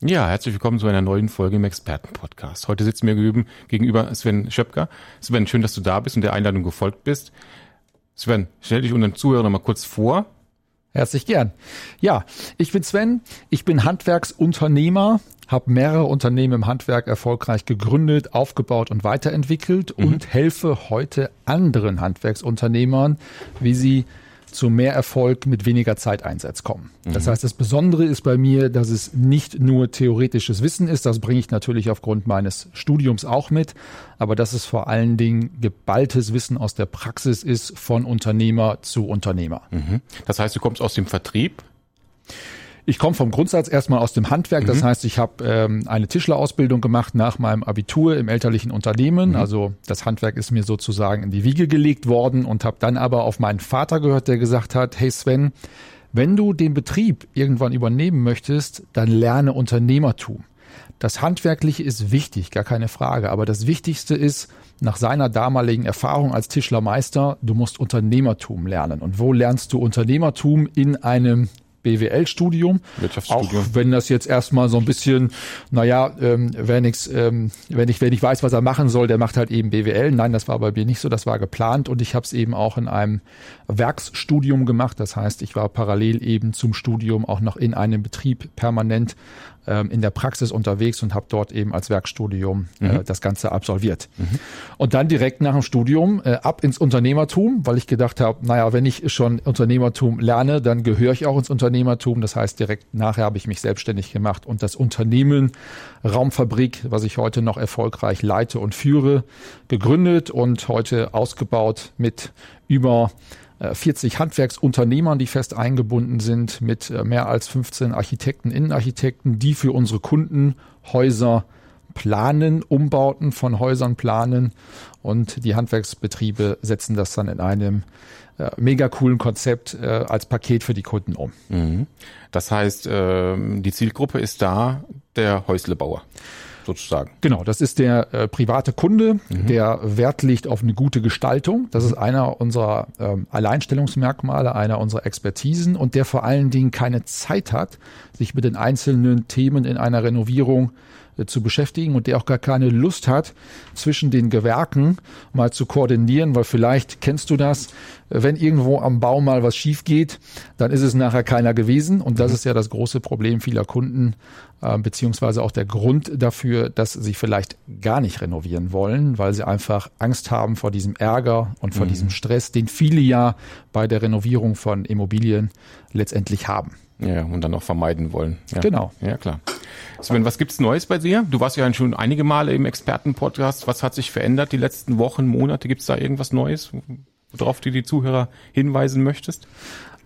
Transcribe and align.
Ja, 0.00 0.28
herzlich 0.28 0.54
willkommen 0.54 0.78
zu 0.78 0.86
einer 0.86 1.02
neuen 1.02 1.28
Folge 1.28 1.56
im 1.56 1.64
Expertenpodcast. 1.64 2.68
Heute 2.68 2.84
sitzen 2.84 3.06
mir 3.06 3.44
gegenüber 3.66 4.14
Sven 4.14 4.48
Schöpker. 4.48 4.88
Sven, 5.20 5.48
schön, 5.48 5.60
dass 5.60 5.74
du 5.74 5.80
da 5.80 5.98
bist 5.98 6.14
und 6.14 6.22
der 6.22 6.34
Einladung 6.34 6.62
gefolgt 6.62 7.02
bist. 7.02 7.32
Sven, 8.14 8.46
stell 8.60 8.82
dich 8.82 8.92
unseren 8.92 9.16
Zuhörern 9.16 9.50
mal 9.50 9.58
kurz 9.58 9.84
vor. 9.84 10.26
Herzlich 10.92 11.26
gern. 11.26 11.50
Ja, 11.98 12.24
ich 12.58 12.70
bin 12.70 12.84
Sven, 12.84 13.22
ich 13.50 13.64
bin 13.64 13.82
Handwerksunternehmer, 13.82 15.18
habe 15.48 15.72
mehrere 15.72 16.04
Unternehmen 16.04 16.54
im 16.54 16.66
Handwerk 16.68 17.08
erfolgreich 17.08 17.64
gegründet, 17.64 18.34
aufgebaut 18.34 18.92
und 18.92 19.02
weiterentwickelt 19.02 19.98
mhm. 19.98 20.04
und 20.04 20.32
helfe 20.32 20.90
heute 20.90 21.32
anderen 21.44 22.00
Handwerksunternehmern, 22.00 23.18
wie 23.58 23.74
sie 23.74 24.04
zu 24.54 24.70
mehr 24.70 24.92
Erfolg 24.92 25.46
mit 25.46 25.66
weniger 25.66 25.96
Zeiteinsatz 25.96 26.62
kommen. 26.62 26.90
Das 27.04 27.26
mhm. 27.26 27.30
heißt, 27.30 27.44
das 27.44 27.54
Besondere 27.54 28.04
ist 28.04 28.22
bei 28.22 28.36
mir, 28.36 28.68
dass 28.68 28.90
es 28.90 29.12
nicht 29.14 29.60
nur 29.60 29.90
theoretisches 29.90 30.62
Wissen 30.62 30.88
ist, 30.88 31.06
das 31.06 31.18
bringe 31.18 31.40
ich 31.40 31.50
natürlich 31.50 31.90
aufgrund 31.90 32.26
meines 32.26 32.68
Studiums 32.72 33.24
auch 33.24 33.50
mit, 33.50 33.74
aber 34.18 34.36
dass 34.36 34.52
es 34.52 34.64
vor 34.64 34.88
allen 34.88 35.16
Dingen 35.16 35.50
geballtes 35.60 36.32
Wissen 36.32 36.58
aus 36.58 36.74
der 36.74 36.86
Praxis 36.86 37.42
ist 37.42 37.78
von 37.78 38.04
Unternehmer 38.04 38.78
zu 38.82 39.06
Unternehmer. 39.06 39.62
Mhm. 39.70 40.00
Das 40.26 40.38
heißt, 40.38 40.54
du 40.54 40.60
kommst 40.60 40.82
aus 40.82 40.94
dem 40.94 41.06
Vertrieb? 41.06 41.62
Ich 42.88 42.98
komme 42.98 43.12
vom 43.12 43.30
Grundsatz 43.30 43.70
erstmal 43.70 43.98
aus 43.98 44.14
dem 44.14 44.30
Handwerk. 44.30 44.64
Das 44.64 44.78
mhm. 44.78 44.84
heißt, 44.84 45.04
ich 45.04 45.18
habe 45.18 45.44
ähm, 45.44 45.82
eine 45.88 46.08
Tischlerausbildung 46.08 46.80
gemacht 46.80 47.14
nach 47.14 47.38
meinem 47.38 47.62
Abitur 47.62 48.16
im 48.16 48.28
elterlichen 48.28 48.70
Unternehmen. 48.70 49.30
Mhm. 49.30 49.36
Also 49.36 49.74
das 49.84 50.06
Handwerk 50.06 50.38
ist 50.38 50.52
mir 50.52 50.62
sozusagen 50.62 51.24
in 51.24 51.30
die 51.30 51.44
Wiege 51.44 51.68
gelegt 51.68 52.08
worden 52.08 52.46
und 52.46 52.64
habe 52.64 52.78
dann 52.80 52.96
aber 52.96 53.24
auf 53.24 53.40
meinen 53.40 53.60
Vater 53.60 54.00
gehört, 54.00 54.26
der 54.26 54.38
gesagt 54.38 54.74
hat, 54.74 54.98
hey 54.98 55.10
Sven, 55.10 55.52
wenn 56.14 56.34
du 56.34 56.54
den 56.54 56.72
Betrieb 56.72 57.28
irgendwann 57.34 57.74
übernehmen 57.74 58.22
möchtest, 58.22 58.84
dann 58.94 59.08
lerne 59.08 59.52
Unternehmertum. 59.52 60.44
Das 60.98 61.20
Handwerkliche 61.20 61.82
ist 61.82 62.10
wichtig, 62.10 62.50
gar 62.50 62.64
keine 62.64 62.88
Frage. 62.88 63.28
Aber 63.28 63.44
das 63.44 63.66
Wichtigste 63.66 64.14
ist, 64.14 64.48
nach 64.80 64.96
seiner 64.96 65.28
damaligen 65.28 65.84
Erfahrung 65.84 66.32
als 66.32 66.48
Tischlermeister, 66.48 67.36
du 67.42 67.52
musst 67.52 67.78
Unternehmertum 67.78 68.66
lernen. 68.66 69.00
Und 69.00 69.18
wo 69.18 69.34
lernst 69.34 69.74
du 69.74 69.78
Unternehmertum 69.78 70.66
in 70.74 70.96
einem 70.96 71.50
BWL-Studium. 71.82 72.80
Wirtschaftsstudium. 72.98 73.62
Auch 73.62 73.74
wenn 73.74 73.90
das 73.90 74.08
jetzt 74.08 74.26
erstmal 74.26 74.68
so 74.68 74.78
ein 74.78 74.84
bisschen, 74.84 75.30
naja, 75.70 76.12
ähm, 76.20 76.50
wer 76.56 76.80
nichts, 76.80 77.06
ähm, 77.06 77.50
wenn 77.68 77.88
ich, 77.88 78.00
wenn 78.00 78.12
ich 78.12 78.22
weiß, 78.22 78.42
was 78.42 78.52
er 78.52 78.60
machen 78.60 78.88
soll, 78.88 79.06
der 79.06 79.18
macht 79.18 79.36
halt 79.36 79.50
eben 79.50 79.70
BWL. 79.70 80.10
Nein, 80.10 80.32
das 80.32 80.48
war 80.48 80.58
bei 80.58 80.72
mir 80.72 80.84
nicht 80.84 81.00
so, 81.00 81.08
das 81.08 81.26
war 81.26 81.38
geplant 81.38 81.88
und 81.88 82.02
ich 82.02 82.14
habe 82.14 82.24
es 82.24 82.32
eben 82.32 82.54
auch 82.54 82.78
in 82.78 82.88
einem 82.88 83.20
Werksstudium 83.68 84.66
gemacht. 84.66 84.98
Das 85.00 85.16
heißt, 85.16 85.42
ich 85.42 85.56
war 85.56 85.68
parallel 85.68 86.26
eben 86.26 86.52
zum 86.52 86.74
Studium 86.74 87.24
auch 87.24 87.40
noch 87.40 87.56
in 87.56 87.74
einem 87.74 88.02
Betrieb 88.02 88.54
permanent 88.56 89.16
ähm, 89.68 89.90
in 89.90 90.00
der 90.00 90.10
Praxis 90.10 90.50
unterwegs 90.50 91.02
und 91.02 91.14
habe 91.14 91.26
dort 91.28 91.52
eben 91.52 91.74
als 91.74 91.90
Werkstudium 91.90 92.68
äh, 92.80 92.88
mhm. 92.88 93.04
das 93.04 93.20
Ganze 93.20 93.52
absolviert. 93.52 94.08
Mhm. 94.16 94.38
Und 94.78 94.94
dann 94.94 95.08
direkt 95.08 95.42
nach 95.42 95.52
dem 95.52 95.62
Studium 95.62 96.22
äh, 96.24 96.34
ab 96.42 96.64
ins 96.64 96.78
Unternehmertum, 96.78 97.66
weil 97.66 97.76
ich 97.76 97.86
gedacht 97.86 98.20
habe, 98.20 98.46
naja, 98.46 98.72
wenn 98.72 98.86
ich 98.86 99.12
schon 99.12 99.38
Unternehmertum 99.40 100.20
lerne, 100.20 100.62
dann 100.62 100.82
gehöre 100.82 101.12
ich 101.12 101.26
auch 101.26 101.36
ins 101.36 101.50
Unternehmertum. 101.50 101.67
Das 101.70 102.36
heißt, 102.36 102.58
direkt 102.58 102.94
nachher 102.94 103.24
habe 103.24 103.38
ich 103.38 103.46
mich 103.46 103.60
selbstständig 103.60 104.12
gemacht 104.12 104.46
und 104.46 104.62
das 104.62 104.76
Unternehmen 104.76 105.52
Raumfabrik, 106.04 106.84
was 106.88 107.04
ich 107.04 107.18
heute 107.18 107.42
noch 107.42 107.56
erfolgreich 107.56 108.22
leite 108.22 108.60
und 108.60 108.74
führe, 108.74 109.24
gegründet 109.68 110.30
und 110.30 110.68
heute 110.68 111.14
ausgebaut 111.14 111.92
mit 111.98 112.32
über 112.68 113.10
40 113.60 114.14
äh, 114.14 114.16
Handwerksunternehmern, 114.18 115.18
die 115.18 115.26
fest 115.26 115.56
eingebunden 115.56 116.20
sind, 116.20 116.60
mit 116.60 116.90
äh, 116.90 117.04
mehr 117.04 117.28
als 117.28 117.48
15 117.48 117.92
Architekten, 117.92 118.50
Innenarchitekten, 118.50 119.38
die 119.38 119.54
für 119.54 119.72
unsere 119.72 120.00
Kunden 120.00 120.54
Häuser 120.92 121.44
planen, 121.94 122.62
Umbauten 122.62 123.32
von 123.32 123.58
Häusern 123.58 123.96
planen. 123.96 124.52
Und 125.02 125.44
die 125.44 125.54
Handwerksbetriebe 125.54 126.58
setzen 126.62 126.94
das 126.94 127.14
dann 127.14 127.28
in 127.28 127.40
einem 127.40 127.82
äh, 128.38 128.50
mega 128.56 128.88
coolen 128.88 129.18
Konzept 129.18 129.76
äh, 129.80 129.86
als 129.86 130.26
Paket 130.26 130.64
für 130.64 130.74
die 130.74 130.82
Kunden 130.82 131.14
um. 131.14 131.32
Mhm. 131.48 131.86
Das 132.30 132.50
heißt, 132.50 132.86
äh, 132.86 133.36
die 133.60 133.72
Zielgruppe 133.72 134.18
ist 134.18 134.42
da 134.42 134.84
der 135.16 135.46
Häuslebauer 135.46 136.02
sozusagen. 136.68 137.10
Genau, 137.22 137.44
das 137.44 137.60
ist 137.60 137.78
der 137.78 138.12
äh, 138.12 138.28
private 138.28 138.72
Kunde, 138.72 139.14
mhm. 139.30 139.46
der 139.46 139.80
Wert 139.82 140.22
legt 140.22 140.46
auf 140.46 140.62
eine 140.62 140.74
gute 140.74 141.00
Gestaltung. 141.00 141.68
Das 141.70 141.82
ist 141.82 141.94
einer 141.94 142.40
unserer 142.40 142.88
ähm, 143.00 143.26
Alleinstellungsmerkmale, 143.30 144.54
einer 144.54 144.78
unserer 144.78 145.06
Expertisen 145.06 145.76
und 145.76 145.94
der 145.94 146.04
vor 146.04 146.24
allen 146.24 146.50
Dingen 146.50 146.70
keine 146.70 147.04
Zeit 147.04 147.52
hat, 147.52 147.78
sich 148.16 148.34
mit 148.34 148.44
den 148.44 148.54
einzelnen 148.54 149.26
Themen 149.28 149.64
in 149.64 149.78
einer 149.78 150.04
Renovierung 150.04 150.72
zu 151.26 151.42
beschäftigen 151.42 151.94
und 151.94 152.06
der 152.06 152.16
auch 152.16 152.26
gar 152.26 152.38
keine 152.38 152.68
Lust 152.68 153.08
hat, 153.08 153.34
zwischen 153.74 154.10
den 154.10 154.30
Gewerken 154.30 154.98
mal 155.32 155.52
zu 155.52 155.66
koordinieren, 155.66 156.34
weil 156.34 156.44
vielleicht 156.44 157.00
kennst 157.00 157.30
du 157.30 157.36
das, 157.36 157.68
äh, 158.10 158.22
wenn 158.22 158.36
irgendwo 158.36 158.78
am 158.78 159.00
Bau 159.00 159.20
mal 159.20 159.42
was 159.42 159.56
schief 159.56 159.84
geht, 159.84 160.20
dann 160.56 160.70
ist 160.70 160.82
es 160.82 160.94
nachher 160.94 161.22
keiner 161.22 161.54
gewesen 161.54 162.00
und 162.00 162.18
das 162.20 162.30
mhm. 162.30 162.34
ist 162.34 162.44
ja 162.44 162.54
das 162.54 162.70
große 162.70 163.00
Problem 163.00 163.40
vieler 163.40 163.64
Kunden, 163.64 164.14
äh, 164.60 164.78
beziehungsweise 164.78 165.42
auch 165.42 165.50
der 165.50 165.64
Grund 165.64 166.10
dafür, 166.14 166.70
dass 166.70 166.92
sie 166.92 167.14
vielleicht 167.14 167.56
gar 167.80 168.00
nicht 168.00 168.20
renovieren 168.20 168.72
wollen, 168.72 169.18
weil 169.18 169.34
sie 169.34 169.46
einfach 169.46 169.90
Angst 169.98 170.30
haben 170.30 170.56
vor 170.56 170.70
diesem 170.70 170.96
Ärger 170.96 171.54
und 171.60 171.74
vor 171.74 171.86
mhm. 171.86 171.90
diesem 171.90 172.10
Stress, 172.10 172.52
den 172.52 172.68
viele 172.68 173.00
ja 173.00 173.36
bei 173.72 173.86
der 173.86 174.02
Renovierung 174.02 174.54
von 174.54 174.84
Immobilien 174.84 175.50
letztendlich 175.92 176.48
haben. 176.48 176.72
Ja, 177.00 177.22
und 177.24 177.42
dann 177.42 177.54
auch 177.54 177.62
vermeiden 177.62 178.12
wollen. 178.12 178.38
Ja. 178.52 178.60
Genau. 178.60 178.92
Ja, 179.00 179.16
klar. 179.16 179.40
Sven, 180.00 180.24
was 180.24 180.38
gibt's 180.38 180.60
Neues 180.60 180.86
bei 180.86 180.98
dir? 180.98 181.24
Du 181.30 181.40
warst 181.40 181.56
ja 181.56 181.72
schon 181.72 181.94
einige 181.94 182.24
Male 182.24 182.54
im 182.54 182.66
Expertenpodcast. 182.66 183.66
Was 183.66 183.82
hat 183.82 183.94
sich 183.94 184.10
verändert 184.10 184.52
die 184.52 184.56
letzten 184.56 184.98
Wochen, 184.98 185.26
Monate? 185.26 185.68
Gibt's 185.68 185.86
da 185.86 185.96
irgendwas 185.96 186.32
Neues, 186.32 186.70
worauf 187.32 187.60
du 187.60 187.70
die 187.70 187.82
Zuhörer 187.82 188.28
hinweisen 188.52 189.02
möchtest? 189.02 189.46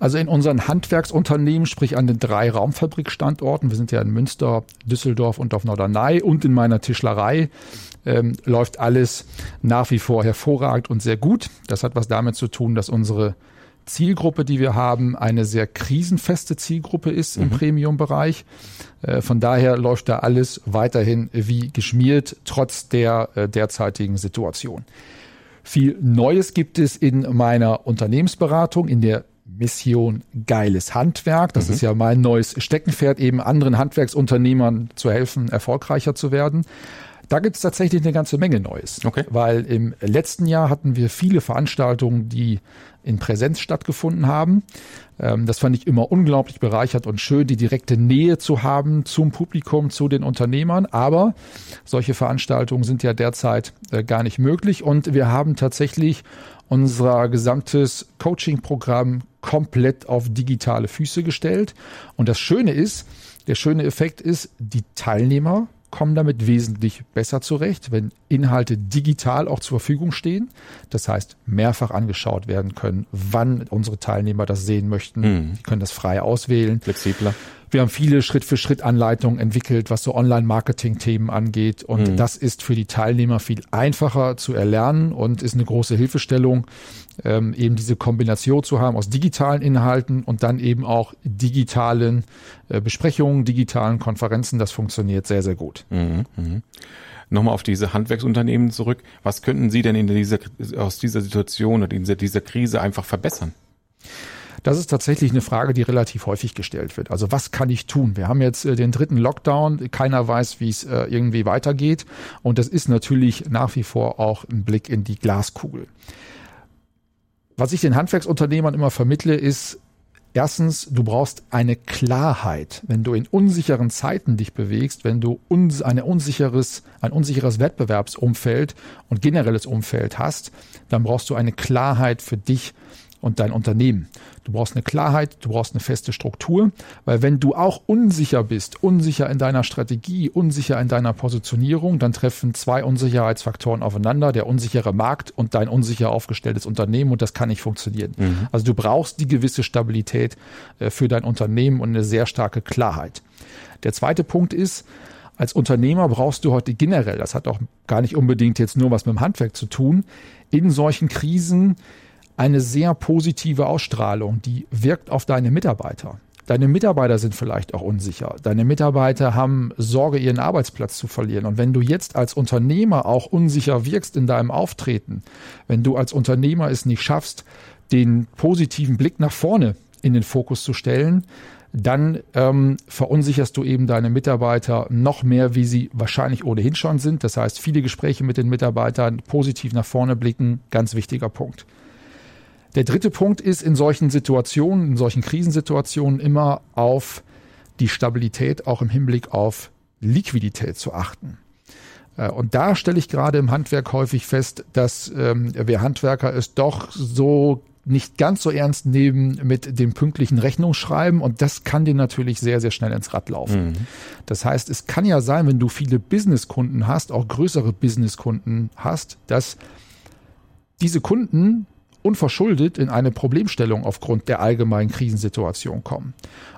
Also 0.02 0.18
in 0.18 0.26
unseren 0.26 0.66
Handwerksunternehmen, 0.66 1.66
sprich 1.66 1.96
an 1.96 2.08
den 2.08 2.18
drei 2.18 2.50
Raumfabrikstandorten, 2.50 3.70
wir 3.70 3.76
sind 3.76 3.92
ja 3.92 4.00
in 4.00 4.10
Münster, 4.10 4.64
Düsseldorf 4.84 5.38
und 5.38 5.54
auf 5.54 5.62
Norderney 5.62 6.20
und 6.20 6.44
in 6.44 6.52
meiner 6.52 6.80
Tischlerei, 6.80 7.50
ähm, 8.04 8.32
läuft 8.44 8.80
alles 8.80 9.26
nach 9.62 9.92
wie 9.92 10.00
vor 10.00 10.24
hervorragend 10.24 10.90
und 10.90 11.02
sehr 11.02 11.16
gut. 11.16 11.50
Das 11.68 11.84
hat 11.84 11.94
was 11.94 12.08
damit 12.08 12.34
zu 12.34 12.48
tun, 12.48 12.74
dass 12.74 12.88
unsere 12.88 13.36
Zielgruppe, 13.86 14.44
die 14.44 14.58
wir 14.60 14.74
haben, 14.74 15.16
eine 15.16 15.44
sehr 15.44 15.66
krisenfeste 15.66 16.56
Zielgruppe 16.56 17.10
ist 17.10 17.36
im 17.36 17.44
mhm. 17.44 17.50
Premium-Bereich. 17.50 18.44
Äh, 19.02 19.20
von 19.20 19.40
daher 19.40 19.76
läuft 19.76 20.08
da 20.08 20.20
alles 20.20 20.60
weiterhin 20.66 21.28
wie 21.32 21.70
geschmiert, 21.72 22.36
trotz 22.44 22.88
der 22.88 23.30
äh, 23.34 23.48
derzeitigen 23.48 24.16
Situation. 24.16 24.84
Viel 25.62 25.96
Neues 26.00 26.54
gibt 26.54 26.78
es 26.78 26.96
in 26.96 27.20
meiner 27.36 27.86
Unternehmensberatung, 27.86 28.88
in 28.88 29.00
der 29.00 29.24
Mission 29.44 30.22
Geiles 30.46 30.94
Handwerk. 30.94 31.52
Das 31.52 31.68
mhm. 31.68 31.74
ist 31.74 31.80
ja 31.82 31.94
mein 31.94 32.20
neues 32.20 32.54
Steckenpferd, 32.58 33.20
eben 33.20 33.40
anderen 33.40 33.78
Handwerksunternehmern 33.78 34.90
zu 34.94 35.10
helfen, 35.10 35.48
erfolgreicher 35.48 36.14
zu 36.14 36.32
werden. 36.32 36.64
Da 37.32 37.38
gibt 37.38 37.56
es 37.56 37.62
tatsächlich 37.62 38.02
eine 38.02 38.12
ganze 38.12 38.36
Menge 38.36 38.60
Neues. 38.60 39.02
Okay. 39.06 39.24
Weil 39.30 39.62
im 39.62 39.94
letzten 40.02 40.44
Jahr 40.44 40.68
hatten 40.68 40.96
wir 40.96 41.08
viele 41.08 41.40
Veranstaltungen, 41.40 42.28
die 42.28 42.60
in 43.02 43.18
Präsenz 43.18 43.58
stattgefunden 43.58 44.26
haben. 44.26 44.64
Ähm, 45.18 45.46
das 45.46 45.58
fand 45.58 45.74
ich 45.74 45.86
immer 45.86 46.12
unglaublich 46.12 46.60
bereichert 46.60 47.06
und 47.06 47.22
schön, 47.22 47.46
die 47.46 47.56
direkte 47.56 47.96
Nähe 47.96 48.36
zu 48.36 48.62
haben 48.62 49.06
zum 49.06 49.30
Publikum, 49.30 49.88
zu 49.88 50.08
den 50.08 50.24
Unternehmern. 50.24 50.84
Aber 50.84 51.34
solche 51.86 52.12
Veranstaltungen 52.12 52.84
sind 52.84 53.02
ja 53.02 53.14
derzeit 53.14 53.72
äh, 53.92 54.04
gar 54.04 54.24
nicht 54.24 54.38
möglich 54.38 54.82
und 54.82 55.14
wir 55.14 55.28
haben 55.28 55.56
tatsächlich 55.56 56.24
unser 56.68 57.30
gesamtes 57.30 58.08
Coaching-Programm 58.18 59.22
komplett 59.40 60.06
auf 60.06 60.26
digitale 60.28 60.86
Füße 60.86 61.22
gestellt. 61.22 61.72
Und 62.14 62.28
das 62.28 62.38
Schöne 62.38 62.72
ist, 62.72 63.08
der 63.46 63.54
schöne 63.54 63.84
Effekt 63.84 64.20
ist, 64.20 64.50
die 64.58 64.82
Teilnehmer 64.94 65.68
kommen 65.92 66.16
damit 66.16 66.48
wesentlich 66.48 67.04
besser 67.14 67.40
zurecht, 67.40 67.92
wenn 67.92 68.10
Inhalte 68.28 68.76
digital 68.76 69.46
auch 69.46 69.60
zur 69.60 69.78
Verfügung 69.78 70.10
stehen. 70.10 70.50
Das 70.90 71.06
heißt, 71.06 71.36
mehrfach 71.46 71.92
angeschaut 71.92 72.48
werden 72.48 72.74
können, 72.74 73.06
wann 73.12 73.68
unsere 73.68 73.98
Teilnehmer 73.98 74.46
das 74.46 74.66
sehen 74.66 74.88
möchten. 74.88 75.20
Mhm. 75.20 75.52
Die 75.58 75.62
können 75.62 75.80
das 75.80 75.92
frei 75.92 76.20
auswählen. 76.20 76.80
Flexibler. 76.80 77.34
Wir 77.72 77.80
haben 77.80 77.88
viele 77.88 78.20
Schritt-für-Schritt-Anleitungen 78.20 79.40
entwickelt, 79.40 79.88
was 79.88 80.02
so 80.02 80.14
Online-Marketing-Themen 80.14 81.30
angeht. 81.30 81.82
Und 81.82 82.06
mhm. 82.06 82.16
das 82.18 82.36
ist 82.36 82.62
für 82.62 82.74
die 82.74 82.84
Teilnehmer 82.84 83.40
viel 83.40 83.62
einfacher 83.70 84.36
zu 84.36 84.52
erlernen 84.52 85.12
und 85.12 85.42
ist 85.42 85.54
eine 85.54 85.64
große 85.64 85.96
Hilfestellung, 85.96 86.66
ähm, 87.24 87.54
eben 87.54 87.74
diese 87.74 87.96
Kombination 87.96 88.62
zu 88.62 88.78
haben 88.78 88.94
aus 88.94 89.08
digitalen 89.08 89.62
Inhalten 89.62 90.22
und 90.22 90.42
dann 90.42 90.58
eben 90.58 90.84
auch 90.84 91.14
digitalen 91.24 92.24
äh, 92.68 92.82
Besprechungen, 92.82 93.46
digitalen 93.46 93.98
Konferenzen. 93.98 94.58
Das 94.58 94.70
funktioniert 94.70 95.26
sehr, 95.26 95.42
sehr 95.42 95.54
gut. 95.54 95.86
Mhm. 95.88 96.26
Mhm. 96.36 96.62
Nochmal 97.30 97.54
auf 97.54 97.62
diese 97.62 97.94
Handwerksunternehmen 97.94 98.70
zurück. 98.70 99.02
Was 99.22 99.40
könnten 99.40 99.70
Sie 99.70 99.80
denn 99.80 99.96
in 99.96 100.06
dieser, 100.06 100.40
aus 100.76 100.98
dieser 100.98 101.22
Situation 101.22 101.82
oder 101.82 101.96
in 101.96 102.02
dieser, 102.02 102.16
dieser 102.16 102.42
Krise 102.42 102.82
einfach 102.82 103.06
verbessern? 103.06 103.54
Das 104.62 104.78
ist 104.78 104.88
tatsächlich 104.88 105.32
eine 105.32 105.40
Frage, 105.40 105.74
die 105.74 105.82
relativ 105.82 106.26
häufig 106.26 106.54
gestellt 106.54 106.96
wird. 106.96 107.10
Also 107.10 107.32
was 107.32 107.50
kann 107.50 107.68
ich 107.68 107.86
tun? 107.86 108.16
Wir 108.16 108.28
haben 108.28 108.40
jetzt 108.40 108.64
äh, 108.64 108.76
den 108.76 108.92
dritten 108.92 109.16
Lockdown. 109.16 109.90
Keiner 109.90 110.28
weiß, 110.28 110.60
wie 110.60 110.68
es 110.68 110.84
äh, 110.84 111.04
irgendwie 111.04 111.44
weitergeht. 111.44 112.06
Und 112.42 112.58
das 112.58 112.68
ist 112.68 112.88
natürlich 112.88 113.50
nach 113.50 113.74
wie 113.74 113.82
vor 113.82 114.20
auch 114.20 114.44
ein 114.44 114.64
Blick 114.64 114.88
in 114.88 115.04
die 115.04 115.16
Glaskugel. 115.16 115.86
Was 117.56 117.72
ich 117.72 117.80
den 117.80 117.96
Handwerksunternehmern 117.96 118.74
immer 118.74 118.90
vermittle, 118.90 119.34
ist, 119.34 119.78
Erstens, 120.34 120.88
du 120.90 121.04
brauchst 121.04 121.42
eine 121.50 121.76
Klarheit. 121.76 122.82
Wenn 122.86 123.04
du 123.04 123.12
in 123.12 123.26
unsicheren 123.26 123.90
Zeiten 123.90 124.38
dich 124.38 124.54
bewegst, 124.54 125.04
wenn 125.04 125.20
du 125.20 125.40
uns 125.48 125.82
eine 125.82 126.06
unsicheres, 126.06 126.84
ein 127.02 127.12
unsicheres 127.12 127.58
Wettbewerbsumfeld 127.58 128.74
und 129.10 129.20
generelles 129.20 129.66
Umfeld 129.66 130.18
hast, 130.18 130.50
dann 130.88 131.02
brauchst 131.02 131.28
du 131.28 131.34
eine 131.34 131.52
Klarheit 131.52 132.22
für 132.22 132.38
dich, 132.38 132.72
und 133.22 133.40
dein 133.40 133.52
Unternehmen. 133.52 134.08
Du 134.44 134.52
brauchst 134.52 134.74
eine 134.74 134.82
Klarheit, 134.82 135.38
du 135.40 135.50
brauchst 135.50 135.74
eine 135.74 135.80
feste 135.80 136.12
Struktur, 136.12 136.72
weil 137.04 137.22
wenn 137.22 137.38
du 137.40 137.54
auch 137.54 137.80
unsicher 137.86 138.42
bist, 138.42 138.82
unsicher 138.82 139.30
in 139.30 139.38
deiner 139.38 139.62
Strategie, 139.62 140.28
unsicher 140.28 140.78
in 140.80 140.88
deiner 140.88 141.12
Positionierung, 141.12 142.00
dann 142.00 142.12
treffen 142.12 142.52
zwei 142.52 142.84
Unsicherheitsfaktoren 142.84 143.82
aufeinander, 143.82 144.32
der 144.32 144.46
unsichere 144.46 144.92
Markt 144.92 145.32
und 145.34 145.54
dein 145.54 145.68
unsicher 145.68 146.10
aufgestelltes 146.10 146.66
Unternehmen 146.66 147.12
und 147.12 147.22
das 147.22 147.32
kann 147.32 147.48
nicht 147.48 147.62
funktionieren. 147.62 148.12
Mhm. 148.18 148.48
Also 148.50 148.66
du 148.66 148.74
brauchst 148.74 149.20
die 149.20 149.28
gewisse 149.28 149.62
Stabilität 149.62 150.36
äh, 150.80 150.90
für 150.90 151.06
dein 151.06 151.22
Unternehmen 151.22 151.80
und 151.80 151.90
eine 151.90 152.04
sehr 152.04 152.26
starke 152.26 152.60
Klarheit. 152.60 153.22
Der 153.84 153.92
zweite 153.92 154.24
Punkt 154.24 154.52
ist, 154.52 154.84
als 155.36 155.52
Unternehmer 155.52 156.08
brauchst 156.08 156.44
du 156.44 156.52
heute 156.52 156.74
generell, 156.74 157.18
das 157.18 157.36
hat 157.36 157.46
auch 157.46 157.60
gar 157.86 158.00
nicht 158.00 158.16
unbedingt 158.16 158.58
jetzt 158.58 158.76
nur 158.76 158.90
was 158.90 159.06
mit 159.06 159.14
dem 159.14 159.20
Handwerk 159.20 159.56
zu 159.56 159.66
tun, 159.66 160.04
in 160.50 160.70
solchen 160.70 161.08
Krisen 161.08 161.76
eine 162.42 162.60
sehr 162.60 162.92
positive 162.94 163.66
Ausstrahlung, 163.66 164.42
die 164.42 164.66
wirkt 164.72 165.10
auf 165.10 165.24
deine 165.24 165.52
Mitarbeiter. 165.52 166.18
Deine 166.46 166.66
Mitarbeiter 166.66 167.18
sind 167.18 167.36
vielleicht 167.36 167.72
auch 167.72 167.82
unsicher. 167.82 168.34
Deine 168.42 168.64
Mitarbeiter 168.64 169.36
haben 169.36 169.70
Sorge, 169.76 170.18
ihren 170.18 170.40
Arbeitsplatz 170.40 170.98
zu 170.98 171.06
verlieren. 171.06 171.46
Und 171.46 171.56
wenn 171.56 171.72
du 171.72 171.80
jetzt 171.80 172.16
als 172.16 172.34
Unternehmer 172.34 173.06
auch 173.06 173.26
unsicher 173.26 173.86
wirkst 173.86 174.16
in 174.16 174.26
deinem 174.26 174.50
Auftreten, 174.50 175.22
wenn 175.68 175.84
du 175.84 175.96
als 175.96 176.12
Unternehmer 176.12 176.68
es 176.68 176.84
nicht 176.84 177.00
schaffst, 177.00 177.44
den 177.92 178.26
positiven 178.36 178.96
Blick 178.96 179.20
nach 179.20 179.30
vorne 179.30 179.76
in 180.02 180.12
den 180.12 180.24
Fokus 180.24 180.64
zu 180.64 180.74
stellen, 180.74 181.24
dann 181.72 182.18
ähm, 182.34 182.76
verunsicherst 182.88 183.56
du 183.56 183.62
eben 183.62 183.86
deine 183.86 184.10
Mitarbeiter 184.10 184.88
noch 184.90 185.22
mehr, 185.22 185.54
wie 185.54 185.64
sie 185.64 185.90
wahrscheinlich 185.92 186.44
ohnehin 186.44 186.74
schon 186.74 186.98
sind. 186.98 187.22
Das 187.22 187.36
heißt, 187.36 187.60
viele 187.60 187.82
Gespräche 187.82 188.24
mit 188.24 188.36
den 188.36 188.48
Mitarbeitern, 188.48 189.18
positiv 189.28 189.72
nach 189.74 189.86
vorne 189.86 190.16
blicken, 190.16 190.58
ganz 190.70 190.96
wichtiger 190.96 191.28
Punkt. 191.28 191.66
Der 192.74 192.84
dritte 192.84 193.10
Punkt 193.10 193.40
ist 193.40 193.62
in 193.62 193.76
solchen 193.76 194.10
Situationen, 194.10 194.92
in 194.92 194.96
solchen 194.96 195.22
Krisensituationen 195.22 196.20
immer 196.20 196.62
auf 196.74 197.22
die 197.80 197.88
Stabilität 197.88 198.66
auch 198.66 198.82
im 198.82 198.88
Hinblick 198.88 199.32
auf 199.32 199.70
Liquidität 200.00 200.76
zu 200.76 200.92
achten. 200.92 201.38
Äh, 202.16 202.30
und 202.30 202.54
da 202.54 202.74
stelle 202.74 202.98
ich 202.98 203.08
gerade 203.08 203.38
im 203.38 203.50
Handwerk 203.50 203.92
häufig 203.92 204.26
fest, 204.26 204.64
dass 204.72 205.12
ähm, 205.14 205.52
wir 205.54 205.80
Handwerker 205.80 206.34
es 206.34 206.54
doch 206.54 206.90
so 206.90 207.62
nicht 207.84 208.16
ganz 208.16 208.42
so 208.42 208.50
ernst 208.50 208.86
nehmen 208.86 209.40
mit 209.42 209.78
dem 209.78 209.92
pünktlichen 209.92 210.38
Rechnungsschreiben 210.38 211.20
und 211.20 211.42
das 211.42 211.64
kann 211.64 211.84
dir 211.84 211.94
natürlich 211.94 212.38
sehr, 212.38 212.60
sehr 212.60 212.70
schnell 212.70 212.92
ins 212.92 213.12
Rad 213.12 213.28
laufen. 213.28 213.70
Mhm. 213.70 213.72
Das 214.24 214.44
heißt, 214.44 214.70
es 214.70 214.86
kann 214.86 215.04
ja 215.04 215.20
sein, 215.20 215.48
wenn 215.48 215.58
du 215.58 215.68
viele 215.68 215.98
Businesskunden 215.98 216.86
hast, 216.86 217.10
auch 217.10 217.26
größere 217.26 217.72
Businesskunden 217.72 218.70
hast, 218.76 219.18
dass 219.26 219.56
diese 220.80 221.00
Kunden 221.00 221.66
unverschuldet 222.02 222.78
in 222.78 222.88
eine 222.88 223.10
Problemstellung 223.10 223.84
aufgrund 223.84 224.28
der 224.28 224.40
allgemeinen 224.40 224.90
Krisensituation 224.90 225.84
kommen 225.84 226.14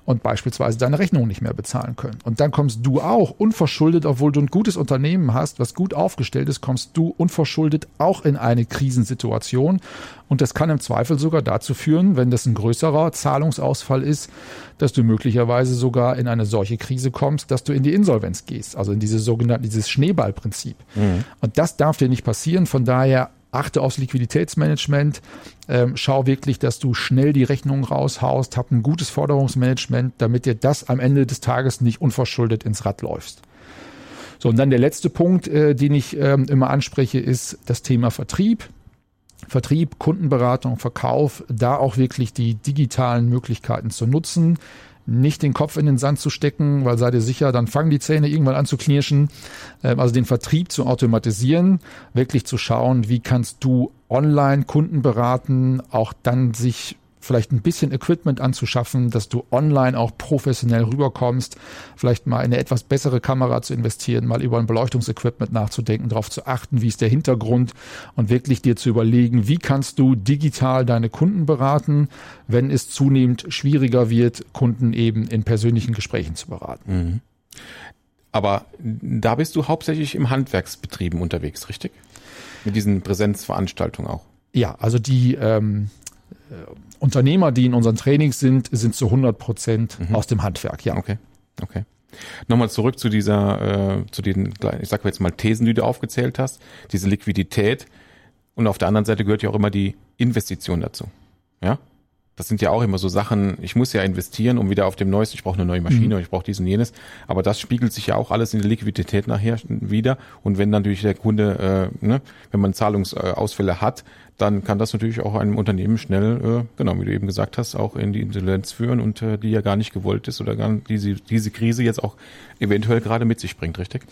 und 0.06 0.22
beispielsweise 0.22 0.78
deine 0.78 0.98
Rechnung 0.98 1.26
nicht 1.26 1.40
mehr 1.40 1.54
bezahlen 1.54 1.96
können. 1.96 2.18
Und 2.24 2.40
dann 2.40 2.50
kommst 2.50 2.84
du 2.84 3.00
auch 3.00 3.30
unverschuldet, 3.30 4.04
obwohl 4.04 4.32
du 4.32 4.40
ein 4.40 4.48
gutes 4.48 4.76
Unternehmen 4.76 5.32
hast, 5.32 5.58
was 5.58 5.74
gut 5.74 5.94
aufgestellt 5.94 6.48
ist, 6.48 6.60
kommst 6.60 6.96
du 6.96 7.14
unverschuldet 7.16 7.88
auch 7.98 8.24
in 8.24 8.36
eine 8.36 8.66
Krisensituation. 8.66 9.80
Und 10.28 10.40
das 10.40 10.54
kann 10.54 10.70
im 10.70 10.80
Zweifel 10.80 11.18
sogar 11.18 11.42
dazu 11.42 11.74
führen, 11.74 12.16
wenn 12.16 12.30
das 12.30 12.46
ein 12.46 12.54
größerer 12.54 13.12
Zahlungsausfall 13.12 14.02
ist, 14.02 14.30
dass 14.78 14.92
du 14.92 15.04
möglicherweise 15.04 15.74
sogar 15.74 16.16
in 16.16 16.28
eine 16.28 16.44
solche 16.44 16.76
Krise 16.76 17.10
kommst, 17.10 17.50
dass 17.50 17.64
du 17.64 17.72
in 17.72 17.82
die 17.82 17.94
Insolvenz 17.94 18.44
gehst, 18.44 18.76
also 18.76 18.92
in 18.92 19.00
diese 19.00 19.18
sogenannte, 19.18 19.62
dieses 19.62 19.88
Schneeballprinzip. 19.88 20.76
Mhm. 20.94 21.24
Und 21.40 21.56
das 21.56 21.76
darf 21.76 21.96
dir 21.96 22.08
nicht 22.08 22.24
passieren. 22.24 22.66
Von 22.66 22.84
daher 22.84 23.30
achte 23.54 23.80
aufs 23.80 23.98
Liquiditätsmanagement, 23.98 25.22
ähm, 25.68 25.96
schau 25.96 26.26
wirklich, 26.26 26.58
dass 26.58 26.78
du 26.78 26.94
schnell 26.94 27.32
die 27.32 27.44
Rechnungen 27.44 27.84
raushaust, 27.84 28.56
hab 28.56 28.70
ein 28.70 28.82
gutes 28.82 29.10
Forderungsmanagement, 29.10 30.14
damit 30.18 30.46
dir 30.46 30.54
das 30.54 30.88
am 30.88 31.00
Ende 31.00 31.26
des 31.26 31.40
Tages 31.40 31.80
nicht 31.80 32.00
unverschuldet 32.00 32.64
ins 32.64 32.84
Rad 32.84 33.02
läufst. 33.02 33.42
So, 34.38 34.48
und 34.50 34.58
dann 34.58 34.70
der 34.70 34.78
letzte 34.78 35.10
Punkt, 35.10 35.48
äh, 35.48 35.74
den 35.74 35.94
ich 35.94 36.16
ähm, 36.16 36.44
immer 36.50 36.70
anspreche, 36.70 37.18
ist 37.18 37.58
das 37.66 37.82
Thema 37.82 38.10
Vertrieb. 38.10 38.68
Vertrieb, 39.48 39.98
Kundenberatung, 39.98 40.78
Verkauf, 40.78 41.44
da 41.48 41.76
auch 41.76 41.96
wirklich 41.96 42.32
die 42.32 42.54
digitalen 42.54 43.28
Möglichkeiten 43.28 43.90
zu 43.90 44.06
nutzen 44.06 44.58
nicht 45.06 45.42
den 45.42 45.52
Kopf 45.52 45.76
in 45.76 45.86
den 45.86 45.98
Sand 45.98 46.18
zu 46.18 46.30
stecken, 46.30 46.84
weil 46.84 46.98
sei 46.98 47.10
dir 47.10 47.20
sicher, 47.20 47.52
dann 47.52 47.66
fangen 47.66 47.90
die 47.90 47.98
Zähne 47.98 48.28
irgendwann 48.28 48.54
an 48.54 48.66
zu 48.66 48.76
knirschen. 48.76 49.28
Ähm, 49.82 50.00
also 50.00 50.14
den 50.14 50.24
Vertrieb 50.24 50.72
zu 50.72 50.86
automatisieren, 50.86 51.80
wirklich 52.12 52.46
zu 52.46 52.58
schauen, 52.58 53.08
wie 53.08 53.20
kannst 53.20 53.62
du 53.64 53.92
online 54.08 54.64
Kunden 54.64 55.02
beraten, 55.02 55.82
auch 55.90 56.12
dann 56.22 56.54
sich 56.54 56.96
vielleicht 57.24 57.52
ein 57.52 57.62
bisschen 57.62 57.92
Equipment 57.92 58.40
anzuschaffen, 58.40 59.10
dass 59.10 59.28
du 59.28 59.44
online 59.50 59.98
auch 59.98 60.16
professionell 60.16 60.84
rüberkommst, 60.84 61.56
vielleicht 61.96 62.26
mal 62.26 62.38
eine 62.38 62.58
etwas 62.58 62.84
bessere 62.84 63.20
Kamera 63.20 63.62
zu 63.62 63.74
investieren, 63.74 64.26
mal 64.26 64.42
über 64.42 64.58
ein 64.58 64.66
Beleuchtungsequipment 64.66 65.52
nachzudenken, 65.52 66.08
darauf 66.08 66.30
zu 66.30 66.46
achten, 66.46 66.82
wie 66.82 66.88
ist 66.88 67.00
der 67.00 67.08
Hintergrund 67.08 67.72
und 68.14 68.28
wirklich 68.28 68.62
dir 68.62 68.76
zu 68.76 68.88
überlegen, 68.88 69.48
wie 69.48 69.58
kannst 69.58 69.98
du 69.98 70.14
digital 70.14 70.84
deine 70.84 71.08
Kunden 71.08 71.46
beraten, 71.46 72.08
wenn 72.46 72.70
es 72.70 72.90
zunehmend 72.90 73.46
schwieriger 73.48 74.10
wird, 74.10 74.44
Kunden 74.52 74.92
eben 74.92 75.26
in 75.26 75.44
persönlichen 75.44 75.94
Gesprächen 75.94 76.36
zu 76.36 76.48
beraten. 76.48 76.92
Mhm. 76.92 77.20
Aber 78.32 78.66
da 78.80 79.36
bist 79.36 79.54
du 79.54 79.68
hauptsächlich 79.68 80.16
im 80.16 80.28
Handwerksbetrieben 80.28 81.20
unterwegs, 81.20 81.68
richtig? 81.68 81.92
Mit 82.64 82.74
diesen 82.74 83.00
Präsenzveranstaltungen 83.00 84.10
auch. 84.10 84.24
Ja, 84.52 84.74
also 84.80 84.98
die 84.98 85.34
ähm, 85.34 85.84
äh, 85.84 86.03
Unternehmer, 86.98 87.52
die 87.52 87.66
in 87.66 87.74
unseren 87.74 87.96
Trainings 87.96 88.38
sind, 88.38 88.68
sind 88.72 88.94
zu 88.94 89.06
100 89.06 89.38
Prozent 89.38 89.98
mhm. 89.98 90.14
aus 90.14 90.26
dem 90.26 90.42
Handwerk, 90.42 90.84
ja. 90.84 90.96
Okay, 90.96 91.18
okay. 91.62 91.84
Nochmal 92.46 92.70
zurück 92.70 92.98
zu 92.98 93.08
dieser, 93.08 93.98
äh, 93.98 94.06
zu 94.10 94.22
den, 94.22 94.54
ich 94.80 94.88
sag 94.88 95.04
jetzt 95.04 95.20
mal 95.20 95.30
Thesen, 95.30 95.66
die 95.66 95.74
du 95.74 95.82
aufgezählt 95.82 96.38
hast, 96.38 96.60
diese 96.92 97.08
Liquidität. 97.08 97.86
Und 98.54 98.68
auf 98.68 98.78
der 98.78 98.88
anderen 98.88 99.04
Seite 99.04 99.24
gehört 99.24 99.42
ja 99.42 99.50
auch 99.50 99.54
immer 99.54 99.70
die 99.70 99.96
Investition 100.16 100.80
dazu. 100.80 101.06
Ja? 101.60 101.78
Das 102.36 102.48
sind 102.48 102.60
ja 102.60 102.70
auch 102.70 102.82
immer 102.82 102.98
so 102.98 103.08
Sachen, 103.08 103.58
ich 103.62 103.76
muss 103.76 103.92
ja 103.92 104.02
investieren, 104.02 104.58
um 104.58 104.68
wieder 104.68 104.86
auf 104.86 104.96
dem 104.96 105.08
neuesten, 105.08 105.36
ich 105.36 105.44
brauche 105.44 105.54
eine 105.54 105.64
neue 105.64 105.80
Maschine 105.80 106.06
mhm. 106.06 106.12
und 106.14 106.20
ich 106.22 106.30
brauche 106.30 106.44
dies 106.44 106.58
und 106.58 106.66
jenes. 106.66 106.92
Aber 107.28 107.42
das 107.42 107.60
spiegelt 107.60 107.92
sich 107.92 108.08
ja 108.08 108.16
auch 108.16 108.30
alles 108.30 108.54
in 108.54 108.60
der 108.60 108.68
Liquidität 108.68 109.28
nachher 109.28 109.56
wieder. 109.68 110.18
Und 110.42 110.58
wenn 110.58 110.70
natürlich 110.70 111.02
der 111.02 111.14
Kunde, 111.14 111.90
äh, 112.02 112.06
ne, 112.06 112.20
wenn 112.50 112.60
man 112.60 112.74
Zahlungsausfälle 112.74 113.80
hat, 113.80 114.04
dann 114.36 114.64
kann 114.64 114.78
das 114.78 114.92
natürlich 114.92 115.20
auch 115.20 115.36
einem 115.36 115.56
Unternehmen 115.56 115.96
schnell, 115.96 116.62
äh, 116.62 116.64
genau 116.76 117.00
wie 117.00 117.04
du 117.04 117.12
eben 117.12 117.26
gesagt 117.26 117.56
hast, 117.56 117.76
auch 117.76 117.94
in 117.94 118.12
die 118.12 118.20
Insolvenz 118.20 118.72
führen 118.72 119.00
und 119.00 119.22
äh, 119.22 119.38
die 119.38 119.50
ja 119.50 119.60
gar 119.60 119.76
nicht 119.76 119.92
gewollt 119.92 120.26
ist 120.26 120.40
oder 120.40 120.56
gar 120.56 120.72
diese, 120.88 121.14
diese 121.14 121.52
Krise 121.52 121.84
jetzt 121.84 122.02
auch 122.02 122.16
eventuell 122.58 123.00
gerade 123.00 123.24
mit 123.24 123.38
sich 123.38 123.56
bringt, 123.56 123.78
richtig? 123.78 124.02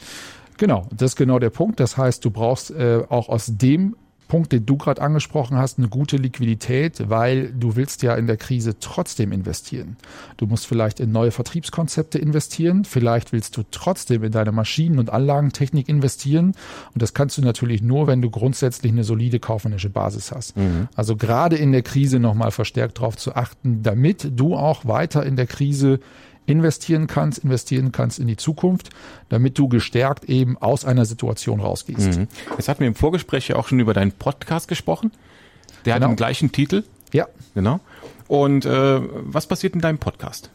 Genau, 0.58 0.86
das 0.96 1.12
ist 1.12 1.16
genau 1.16 1.40
der 1.40 1.50
Punkt. 1.50 1.80
Das 1.80 1.96
heißt, 1.96 2.24
du 2.24 2.30
brauchst 2.30 2.70
äh, 2.70 3.02
auch 3.08 3.28
aus 3.28 3.46
dem 3.50 3.96
Punkt, 4.32 4.50
den 4.50 4.64
du 4.64 4.78
gerade 4.78 5.02
angesprochen 5.02 5.58
hast, 5.58 5.76
eine 5.76 5.88
gute 5.88 6.16
Liquidität, 6.16 7.10
weil 7.10 7.52
du 7.52 7.76
willst 7.76 8.02
ja 8.02 8.14
in 8.14 8.26
der 8.26 8.38
Krise 8.38 8.78
trotzdem 8.80 9.30
investieren. 9.30 9.98
Du 10.38 10.46
musst 10.46 10.66
vielleicht 10.66 11.00
in 11.00 11.12
neue 11.12 11.32
Vertriebskonzepte 11.32 12.18
investieren, 12.18 12.86
vielleicht 12.86 13.32
willst 13.32 13.58
du 13.58 13.62
trotzdem 13.70 14.24
in 14.24 14.32
deine 14.32 14.50
Maschinen- 14.50 14.98
und 14.98 15.10
Anlagentechnik 15.10 15.86
investieren 15.86 16.54
und 16.94 17.02
das 17.02 17.12
kannst 17.12 17.36
du 17.36 17.42
natürlich 17.42 17.82
nur, 17.82 18.06
wenn 18.06 18.22
du 18.22 18.30
grundsätzlich 18.30 18.90
eine 18.90 19.04
solide 19.04 19.38
kaufmännische 19.38 19.90
Basis 19.90 20.32
hast. 20.32 20.56
Mhm. 20.56 20.88
Also 20.94 21.14
gerade 21.14 21.56
in 21.56 21.72
der 21.72 21.82
Krise 21.82 22.18
nochmal 22.18 22.52
verstärkt 22.52 23.00
darauf 23.00 23.18
zu 23.18 23.36
achten, 23.36 23.82
damit 23.82 24.30
du 24.40 24.56
auch 24.56 24.86
weiter 24.86 25.26
in 25.26 25.36
der 25.36 25.46
Krise 25.46 26.00
investieren 26.46 27.06
kannst, 27.06 27.38
investieren 27.38 27.92
kannst 27.92 28.18
in 28.18 28.26
die 28.26 28.36
Zukunft, 28.36 28.90
damit 29.28 29.58
du 29.58 29.68
gestärkt 29.68 30.24
eben 30.24 30.58
aus 30.58 30.84
einer 30.84 31.04
Situation 31.04 31.60
rausgehst. 31.60 32.18
Mhm. 32.18 32.28
Jetzt 32.56 32.68
hatten 32.68 32.80
wir 32.80 32.88
im 32.88 32.94
Vorgespräch 32.94 33.48
ja 33.48 33.56
auch 33.56 33.68
schon 33.68 33.80
über 33.80 33.94
deinen 33.94 34.12
Podcast 34.12 34.68
gesprochen. 34.68 35.12
Der 35.84 35.94
Genau. 35.94 36.06
hat 36.06 36.12
den 36.12 36.16
gleichen 36.16 36.52
Titel. 36.52 36.84
Ja, 37.12 37.26
Genau. 37.54 37.80
Und 38.28 38.64
äh, 38.64 39.00
was 39.24 39.46
passiert 39.46 39.74
in 39.74 39.80
deinem 39.82 39.98
Podcast? 39.98 40.50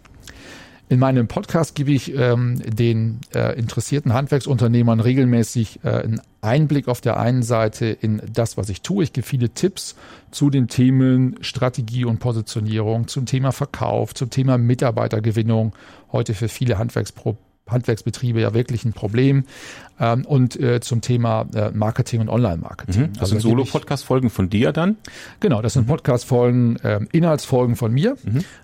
In 0.89 0.99
meinem 0.99 1.27
Podcast 1.27 1.75
gebe 1.75 1.91
ich 1.91 2.15
ähm, 2.15 2.61
den 2.65 3.19
äh, 3.35 3.59
interessierten 3.59 4.13
Handwerksunternehmern 4.13 5.01
regelmäßig 5.01 5.81
äh, 5.83 5.89
einen 5.89 6.21
Einblick 6.39 6.87
auf 6.87 7.01
der 7.01 7.19
einen 7.19 7.43
Seite 7.43 7.87
in 7.87 8.21
das, 8.31 8.55
was 8.55 8.69
ich 8.69 8.81
tue. 8.81 9.03
Ich 9.03 9.11
gebe 9.11 9.27
viele 9.27 9.49
Tipps 9.49 9.95
zu 10.31 10.49
den 10.49 10.69
Themen 10.69 11.35
Strategie 11.41 12.05
und 12.05 12.19
Positionierung, 12.19 13.09
zum 13.09 13.25
Thema 13.25 13.51
Verkauf, 13.51 14.13
zum 14.13 14.29
Thema 14.29 14.57
Mitarbeitergewinnung. 14.57 15.75
Heute 16.13 16.33
für 16.33 16.47
viele 16.47 16.77
Handwerkspro 16.77 17.37
Handwerksbetriebe 17.69 18.39
ja 18.41 18.53
wirklich 18.53 18.85
ein 18.85 18.93
Problem. 18.93 19.43
Ähm, 19.99 20.25
und 20.25 20.59
äh, 20.59 20.79
zum 20.79 21.01
Thema 21.01 21.47
äh, 21.55 21.71
Marketing 21.71 22.21
und 22.21 22.29
Online-Marketing. 22.29 23.13
Das 23.19 23.29
sind 23.29 23.43
da 23.43 23.49
gebe 23.49 23.61
ich- 23.61 23.69
Solo-Podcast-Folgen 23.71 24.29
von 24.29 24.47
dir 24.49 24.71
dann. 24.71 24.97
Genau, 25.39 25.61
das 25.63 25.73
sind 25.73 25.87
Podcast-Folgen, 25.87 26.77
ähm, 26.83 27.07
Inhaltsfolgen 27.11 27.75
von 27.75 27.91
mir. 27.91 28.15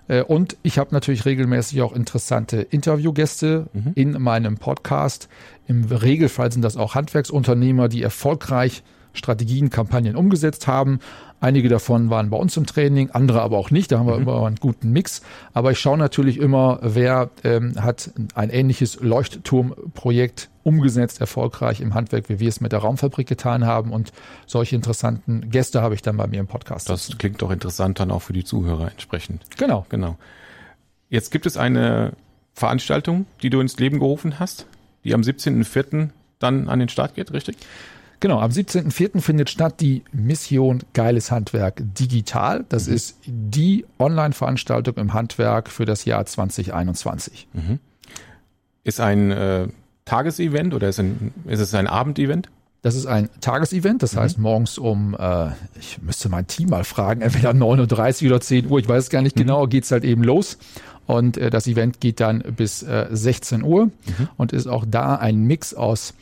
Äh, 0.07 0.21
und 0.21 0.57
ich 0.61 0.77
habe 0.77 0.93
natürlich 0.93 1.25
regelmäßig 1.25 1.81
auch 1.81 1.93
interessante 1.93 2.57
Interviewgäste 2.61 3.65
in 3.95 4.11
meinem 4.21 4.57
Podcast. 4.57 5.27
Im 5.67 5.85
Regelfall 5.85 6.51
sind 6.51 6.61
das 6.61 6.77
auch 6.77 6.93
Handwerksunternehmer, 6.93 7.87
die 7.89 8.03
erfolgreich 8.03 8.83
Strategien, 9.13 9.69
Kampagnen 9.69 10.15
umgesetzt 10.15 10.67
haben. 10.67 10.99
Einige 11.39 11.69
davon 11.69 12.09
waren 12.09 12.29
bei 12.29 12.37
uns 12.37 12.55
im 12.55 12.65
Training, 12.65 13.11
andere 13.11 13.41
aber 13.41 13.57
auch 13.57 13.69
nicht. 13.69 13.91
Da 13.91 13.99
haben 13.99 14.07
wir 14.07 14.15
immer 14.15 14.45
einen 14.45 14.55
guten 14.55 14.91
Mix. 14.91 15.21
Aber 15.53 15.71
ich 15.71 15.79
schaue 15.79 15.97
natürlich 15.97 16.39
immer, 16.39 16.79
wer 16.81 17.29
ähm, 17.43 17.73
hat 17.81 18.11
ein 18.33 18.49
ähnliches 18.49 18.99
Leuchtturmprojekt 19.01 20.49
umgesetzt, 20.63 21.19
erfolgreich 21.19 21.81
im 21.81 21.93
Handwerk, 21.93 22.29
wie 22.29 22.39
wir 22.39 22.47
es 22.47 22.61
mit 22.61 22.71
der 22.71 22.79
Raumfabrik 22.79 23.27
getan 23.27 23.65
haben. 23.65 23.91
Und 23.91 24.13
solche 24.47 24.75
interessanten 24.75 25.49
Gäste 25.49 25.81
habe 25.81 25.95
ich 25.95 26.01
dann 26.01 26.15
bei 26.17 26.27
mir 26.27 26.39
im 26.39 26.47
Podcast. 26.47 26.89
Das 26.89 27.17
klingt 27.17 27.41
doch 27.41 27.51
interessant 27.51 27.99
dann 27.99 28.11
auch 28.11 28.21
für 28.21 28.33
die 28.33 28.45
Zuhörer 28.45 28.89
entsprechend. 28.91 29.43
genau. 29.57 29.85
Genau. 29.89 30.17
Jetzt 31.09 31.29
gibt 31.29 31.45
es 31.45 31.57
eine 31.57 32.13
Veranstaltung, 32.53 33.25
die 33.41 33.49
du 33.49 33.59
ins 33.59 33.77
Leben 33.77 33.99
gerufen 33.99 34.39
hast, 34.39 34.65
die 35.03 35.13
am 35.13 35.21
17.04. 35.21 36.09
dann 36.39 36.69
an 36.69 36.79
den 36.79 36.89
Start 36.89 37.15
geht, 37.15 37.33
richtig? 37.33 37.57
Genau, 38.23 38.39
am 38.39 38.51
17.04. 38.51 39.19
findet 39.19 39.49
statt 39.49 39.81
die 39.81 40.01
Mission 40.13 40.79
Geiles 40.93 41.29
Handwerk 41.29 41.83
digital. 41.83 42.63
Das 42.69 42.87
ist 42.87 43.17
die 43.25 43.83
Online-Veranstaltung 43.99 44.95
im 44.95 45.13
Handwerk 45.13 45.67
für 45.67 45.83
das 45.83 46.05
Jahr 46.05 46.25
2021. 46.25 47.49
Ist 48.85 49.01
ein 49.01 49.31
äh, 49.31 49.67
Tagesevent 50.05 50.73
oder 50.73 50.87
ist, 50.87 51.01
ein, 51.01 51.33
ist 51.47 51.59
es 51.59 51.73
ein 51.73 51.85
Abendevent? 51.85 52.49
Das 52.81 52.95
ist 52.95 53.07
ein 53.07 53.27
Tagesevent, 53.41 54.01
das 54.03 54.15
heißt 54.15 54.37
morgens 54.37 54.77
um, 54.77 55.17
äh, 55.19 55.49
ich 55.77 56.01
müsste 56.01 56.29
mein 56.29 56.47
Team 56.47 56.69
mal 56.69 56.85
fragen, 56.85 57.19
entweder 57.19 57.51
9.30 57.51 58.23
Uhr 58.23 58.31
oder 58.31 58.39
10 58.39 58.69
Uhr, 58.69 58.79
ich 58.79 58.87
weiß 58.87 59.03
es 59.03 59.09
gar 59.09 59.21
nicht 59.21 59.35
genau, 59.35 59.67
geht's 59.67 59.91
halt 59.91 60.05
eben 60.05 60.23
los. 60.23 60.57
Und 61.07 61.35
äh, 61.35 61.49
das 61.49 61.67
Event 61.67 61.99
geht 61.99 62.21
dann 62.21 62.39
bis 62.55 62.83
äh, 62.83 63.07
16 63.11 63.63
Uhr 63.63 63.91
und 64.37 64.53
ist 64.53 64.67
auch 64.67 64.85
da 64.87 65.15
ein 65.15 65.43
Mix 65.43 65.73
aus 65.73 66.13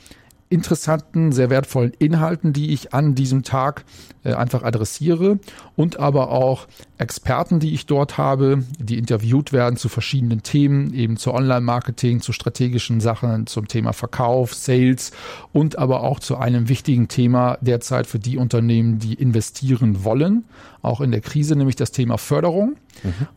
interessanten, 0.51 1.31
sehr 1.31 1.49
wertvollen 1.49 1.93
Inhalten, 1.97 2.53
die 2.53 2.73
ich 2.73 2.93
an 2.93 3.15
diesem 3.15 3.43
Tag 3.43 3.85
äh, 4.23 4.33
einfach 4.33 4.63
adressiere 4.63 5.39
und 5.75 5.99
aber 5.99 6.29
auch 6.29 6.67
Experten, 6.97 7.59
die 7.59 7.73
ich 7.73 7.85
dort 7.85 8.17
habe, 8.17 8.63
die 8.77 8.97
interviewt 8.97 9.53
werden 9.53 9.77
zu 9.77 9.89
verschiedenen 9.89 10.43
Themen, 10.43 10.93
eben 10.93 11.17
zu 11.17 11.33
Online-Marketing, 11.33 12.21
zu 12.21 12.33
strategischen 12.33 12.99
Sachen, 12.99 13.47
zum 13.47 13.67
Thema 13.67 13.93
Verkauf, 13.93 14.53
Sales 14.53 15.11
und 15.53 15.79
aber 15.79 16.03
auch 16.03 16.19
zu 16.19 16.37
einem 16.37 16.69
wichtigen 16.69 17.07
Thema 17.07 17.57
derzeit 17.61 18.05
für 18.05 18.19
die 18.19 18.37
Unternehmen, 18.37 18.99
die 18.99 19.13
investieren 19.13 20.03
wollen, 20.03 20.43
auch 20.81 21.01
in 21.01 21.11
der 21.11 21.21
Krise, 21.21 21.55
nämlich 21.55 21.75
das 21.75 21.91
Thema 21.91 22.17
Förderung. 22.17 22.75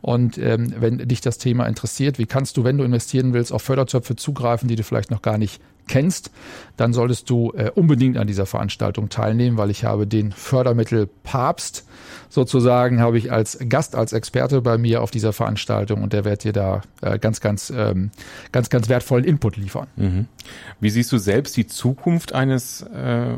Und 0.01 0.37
ähm, 0.37 0.73
wenn 0.79 0.97
dich 0.97 1.21
das 1.21 1.37
Thema 1.37 1.65
interessiert, 1.65 2.19
wie 2.19 2.25
kannst 2.25 2.57
du, 2.57 2.63
wenn 2.63 2.77
du 2.77 2.83
investieren 2.83 3.33
willst, 3.33 3.51
auf 3.51 3.61
Fördertöpfe 3.61 4.15
zugreifen, 4.15 4.67
die 4.67 4.75
du 4.75 4.83
vielleicht 4.83 5.11
noch 5.11 5.21
gar 5.21 5.37
nicht 5.37 5.61
kennst, 5.87 6.31
dann 6.77 6.93
solltest 6.93 7.29
du 7.29 7.51
äh, 7.55 7.71
unbedingt 7.73 8.17
an 8.17 8.27
dieser 8.27 8.45
Veranstaltung 8.45 9.09
teilnehmen, 9.09 9.57
weil 9.57 9.69
ich 9.69 9.85
habe 9.85 10.07
den 10.07 10.31
Fördermittel 10.31 11.07
Papst 11.23 11.85
sozusagen 12.29 12.99
habe 12.99 13.17
ich 13.17 13.31
als 13.31 13.57
Gast, 13.69 13.95
als 13.95 14.13
Experte 14.13 14.61
bei 14.61 14.77
mir 14.77 15.01
auf 15.01 15.11
dieser 15.11 15.33
Veranstaltung 15.33 16.03
und 16.03 16.13
der 16.13 16.25
wird 16.25 16.43
dir 16.43 16.53
da 16.53 16.81
äh, 17.01 17.17
ganz, 17.17 17.39
ganz, 17.39 17.71
ähm, 17.75 18.11
ganz, 18.51 18.69
ganz 18.69 18.89
wertvollen 18.89 19.25
Input 19.25 19.57
liefern. 19.57 19.87
Wie 20.79 20.89
siehst 20.89 21.11
du 21.11 21.17
selbst 21.17 21.55
die 21.57 21.67
Zukunft 21.67 22.33
eines 22.33 22.81
äh, 22.81 23.37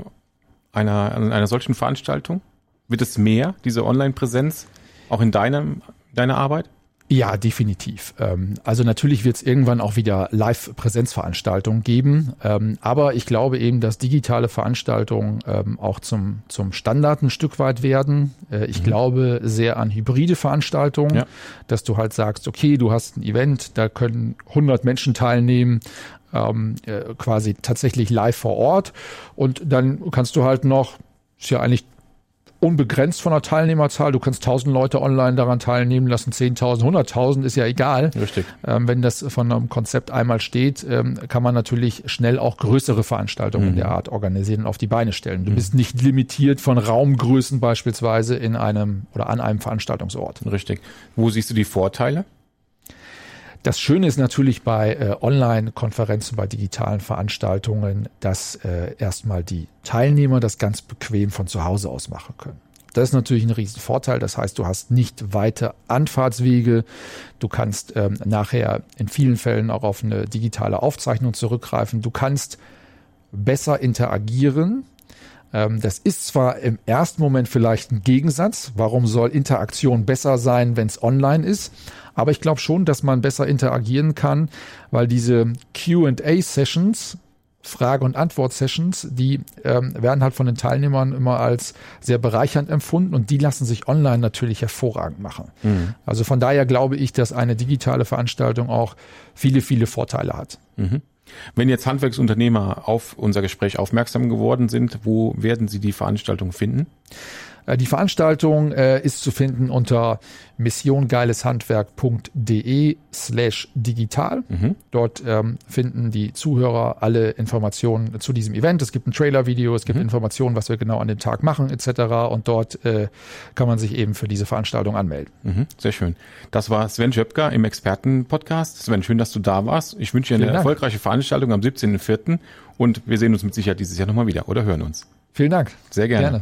einer, 0.72 1.12
einer 1.16 1.48
solchen 1.48 1.76
Veranstaltung? 1.76 2.42
Wird 2.88 3.02
es 3.02 3.18
mehr, 3.18 3.56
diese 3.66 3.86
Online-Präsenz, 3.86 4.68
auch 5.10 5.22
in 5.22 5.32
deinem, 5.32 5.82
deiner 6.14 6.38
Arbeit? 6.38 6.70
Ja, 7.10 7.38
definitiv. 7.38 8.14
Ähm, 8.20 8.56
Also 8.66 8.84
natürlich 8.84 9.24
wird 9.24 9.38
es 9.38 9.44
irgendwann 9.44 9.80
auch 9.80 9.96
wieder 9.96 10.28
Live-Präsenzveranstaltungen 10.32 11.82
geben. 11.84 12.34
Ähm, 12.44 12.78
Aber 12.82 13.14
ich 13.16 13.26
glaube 13.26 13.60
eben, 13.60 13.80
dass 13.80 13.98
digitale 13.98 14.50
Veranstaltungen 14.50 15.40
ähm, 15.48 15.80
auch 15.80 16.00
zum, 16.02 16.40
zum 16.50 16.74
Standard 16.74 17.22
ein 17.24 17.30
Stück 17.30 17.60
weit 17.60 17.82
werden. 17.82 18.34
Äh, 18.52 18.66
Ich 18.66 18.84
glaube 18.84 19.40
sehr 19.44 19.78
an 19.78 19.90
hybride 19.90 20.36
Veranstaltungen, 20.36 21.16
Ja. 21.16 21.26
dass 21.68 21.84
du 21.86 21.96
halt 21.96 22.12
sagst, 22.14 22.48
okay, 22.48 22.78
du 22.78 22.92
hast 22.92 23.16
ein 23.18 23.24
Event, 23.24 23.78
da 23.78 23.88
können 23.88 24.36
100 24.50 24.84
Menschen 24.84 25.14
teilnehmen, 25.14 25.80
ähm, 26.34 26.76
äh, 26.86 27.14
quasi 27.18 27.54
tatsächlich 27.54 28.10
live 28.10 28.36
vor 28.36 28.58
Ort. 28.58 28.92
Und 29.36 29.62
dann 29.66 30.12
kannst 30.12 30.36
du 30.36 30.44
halt 30.44 30.66
noch, 30.66 30.98
ist 31.40 31.50
ja 31.52 31.62
eigentlich 31.62 31.86
unbegrenzt 32.60 33.22
von 33.22 33.32
der 33.32 33.42
Teilnehmerzahl. 33.42 34.12
Du 34.12 34.20
kannst 34.20 34.44
1000 34.44 34.74
Leute 34.74 35.02
online 35.02 35.36
daran 35.36 35.60
teilnehmen 35.60 36.08
lassen, 36.08 36.32
10.000, 36.32 36.84
100.000 36.84 37.44
ist 37.44 37.56
ja 37.56 37.66
egal. 37.66 38.12
Richtig. 38.20 38.46
Ähm, 38.66 38.88
wenn 38.88 39.02
das 39.02 39.26
von 39.28 39.52
einem 39.52 39.70
Konzept 39.70 40.12
einmal 40.12 40.42
steht, 40.42 40.86
ähm, 40.90 41.20
kann 41.28 41.44
man 41.44 41.54
natürlich 41.54 42.04
schnell 42.08 42.40
auch 42.40 42.58
größere 42.58 43.04
Veranstaltungen 43.04 43.70
in 43.70 43.76
der 43.76 43.90
Art 43.90 44.10
organisieren 44.10 44.62
und 44.62 44.68
auf 44.68 44.78
die 44.78 44.88
Beine 44.88 45.14
stellen. 45.14 45.46
Du 45.46 45.52
bist 45.52 45.74
nicht 45.74 46.02
limitiert 46.02 46.62
von 46.62 46.78
Raumgrößen 46.78 47.60
beispielsweise 47.60 48.36
in 48.36 48.56
einem 48.56 49.04
oder 49.14 49.30
an 49.30 49.40
einem 49.40 49.60
Veranstaltungsort. 49.60 50.42
Richtig. 50.46 50.82
Wo 51.16 51.30
siehst 51.30 51.50
du 51.50 51.54
die 51.54 51.64
Vorteile? 51.64 52.26
Das 53.64 53.80
Schöne 53.80 54.08
ist 54.08 54.18
natürlich 54.18 54.64
bei 54.64 54.94
äh, 54.94 55.16
Online-Konferenzen, 55.20 56.36
bei 56.36 56.48
digitalen 56.48 57.00
Veranstaltungen, 57.00 58.08
dass 58.20 58.56
äh, 58.56 58.96
erstmal 58.98 59.44
die 59.44 59.68
Teilnehmer 59.84 60.40
das 60.40 60.58
ganz 60.58 60.82
bequem 60.82 61.32
von 61.32 61.48
zu 61.48 61.64
Hause 61.64 61.90
aus 61.90 62.10
machen 62.10 62.36
können. 62.38 62.60
Das 62.94 63.10
ist 63.10 63.14
natürlich 63.14 63.44
ein 63.44 63.52
Riesenvorteil. 63.52 64.18
Das 64.18 64.38
heißt, 64.38 64.58
du 64.58 64.66
hast 64.66 64.90
nicht 64.90 65.34
weite 65.34 65.76
Anfahrtswege. 65.88 66.84
Du 67.38 67.48
kannst 67.48 67.96
ähm, 67.96 68.18
nachher 68.26 68.82
in 68.98 69.08
vielen 69.08 69.38
Fällen 69.38 69.70
auch 69.70 69.84
auf 69.84 70.04
eine 70.04 70.26
digitale 70.26 70.82
Aufzeichnung 70.82 71.36
zurückgreifen. 71.36 72.02
Du 72.02 72.10
kannst 72.10 72.58
besser 73.32 73.80
interagieren. 73.80 74.84
Ähm, 75.54 75.80
das 75.82 75.98
ist 76.00 76.28
zwar 76.28 76.60
im 76.60 76.80
ersten 76.86 77.22
Moment 77.22 77.48
vielleicht 77.48 77.92
ein 77.92 78.02
Gegensatz. 78.02 78.72
Warum 78.76 79.08
soll 79.08 79.30
Interaktion 79.30 80.06
besser 80.06 80.38
sein, 80.38 80.78
wenn 80.78 80.88
es 80.88 81.02
online 81.02 81.46
ist? 81.46 81.74
Aber 82.16 82.32
ich 82.32 82.42
glaube 82.42 82.60
schon, 82.60 82.86
dass 82.86 83.04
man 83.04 83.22
besser 83.22 83.48
interagieren 83.48 84.16
kann, 84.16 84.50
weil 84.90 85.08
diese 85.08 85.54
QA-Sessions, 85.74 87.18
Frage- 87.62 88.06
und 88.06 88.16
Antwort-Sessions, 88.16 89.10
die 89.12 89.42
ähm, 89.64 89.94
werden 90.02 90.24
halt 90.24 90.34
von 90.34 90.46
den 90.46 90.56
Teilnehmern 90.56 91.14
immer 91.14 91.40
als 91.40 91.74
sehr 92.00 92.18
bereichernd 92.18 92.70
empfunden 92.70 93.14
und 93.14 93.30
die 93.30 93.38
lassen 93.38 93.66
sich 93.66 93.88
online 93.88 94.20
natürlich 94.20 94.62
hervorragend 94.62 95.20
machen. 95.20 95.52
Also 96.06 96.24
von 96.24 96.40
daher 96.40 96.66
glaube 96.66 96.96
ich, 96.96 97.14
dass 97.14 97.34
eine 97.34 97.56
digitale 97.56 98.06
Veranstaltung 98.06 98.70
auch 98.70 98.96
viele, 99.36 99.62
viele 99.62 99.86
Vorteile 99.86 100.34
hat. 100.34 100.60
Wenn 101.56 101.70
jetzt 101.70 101.86
Handwerksunternehmer 101.86 102.88
auf 102.88 103.14
unser 103.18 103.42
Gespräch 103.42 103.80
aufmerksam 103.80 104.30
geworden 104.30 104.70
sind, 104.70 105.00
wo 105.04 105.34
werden 105.38 105.68
sie 105.68 105.80
die 105.80 105.94
Veranstaltung 105.94 106.52
finden? 106.52 106.88
Äh, 107.68 107.78
Die 107.78 107.86
Veranstaltung 107.86 108.72
äh, 108.72 109.00
ist 109.02 109.22
zu 109.22 109.30
finden 109.30 109.70
unter 109.70 110.20
missiongeileshandwerk.de 110.58 112.98
slash 113.14 113.68
digital. 113.76 114.44
Dort 114.92 115.22
ähm, 115.26 115.58
finden 115.68 116.12
die 116.12 116.34
Zuhörer 116.34 116.98
alle 117.02 117.30
Informationen 117.32 118.20
zu 118.20 118.34
diesem 118.34 118.54
Event. 118.56 118.82
Es 118.82 118.92
gibt 118.92 119.08
ein 119.08 119.12
Trailer-Video, 119.12 119.76
es 119.76 119.86
gibt 119.86 120.00
Informationen, 120.00 120.56
was 120.56 120.70
wir 120.70 120.78
genau 120.78 120.98
an 120.98 121.08
dem 121.08 121.20
Tag 121.20 121.44
machen 121.44 121.70
etc. 121.70 122.32
Und 122.32 122.48
dort 122.48 122.84
äh, 122.86 123.10
kann 123.56 123.68
man 123.68 123.78
sich 123.78 123.96
eben 123.96 124.16
für 124.16 124.28
diese 124.28 124.46
Veranstaltung 124.48 124.96
anmelden. 124.96 125.32
Mhm, 125.44 125.68
sehr 125.78 125.92
schön. 125.92 126.16
Das 126.52 126.70
war 126.72 126.88
Sven 126.90 127.14
Schöpker 127.14 127.52
im 127.52 127.64
Expertenpodcast. 127.66 128.82
Sven, 128.84 129.04
schön, 129.04 129.18
dass 129.20 129.32
du 129.32 129.40
da 129.40 129.66
warst. 129.66 129.96
Ich 130.00 130.14
wünsche 130.14 130.30
dir 130.30 130.36
eine 130.36 130.44
Vielen 130.46 130.54
Dank. 130.54 130.66
erfolgreiche 130.66 131.00
Veranstaltung 131.00 131.52
am 131.54 131.62
17.04. 131.62 132.40
und 132.78 133.02
wir 133.06 133.18
sehen 133.18 133.34
uns 133.34 133.44
mit 133.44 133.54
Sicherheit 133.54 133.80
dieses 133.80 133.98
Jahr 133.98 134.08
nochmal 134.08 134.28
wieder 134.28 134.48
oder 134.50 134.64
hören 134.64 134.82
uns. 134.82 135.08
Vielen 135.34 135.52
Dank. 135.52 135.72
Sehr 135.92 136.08
gerne. 136.08 136.30
Gerne. 136.30 136.42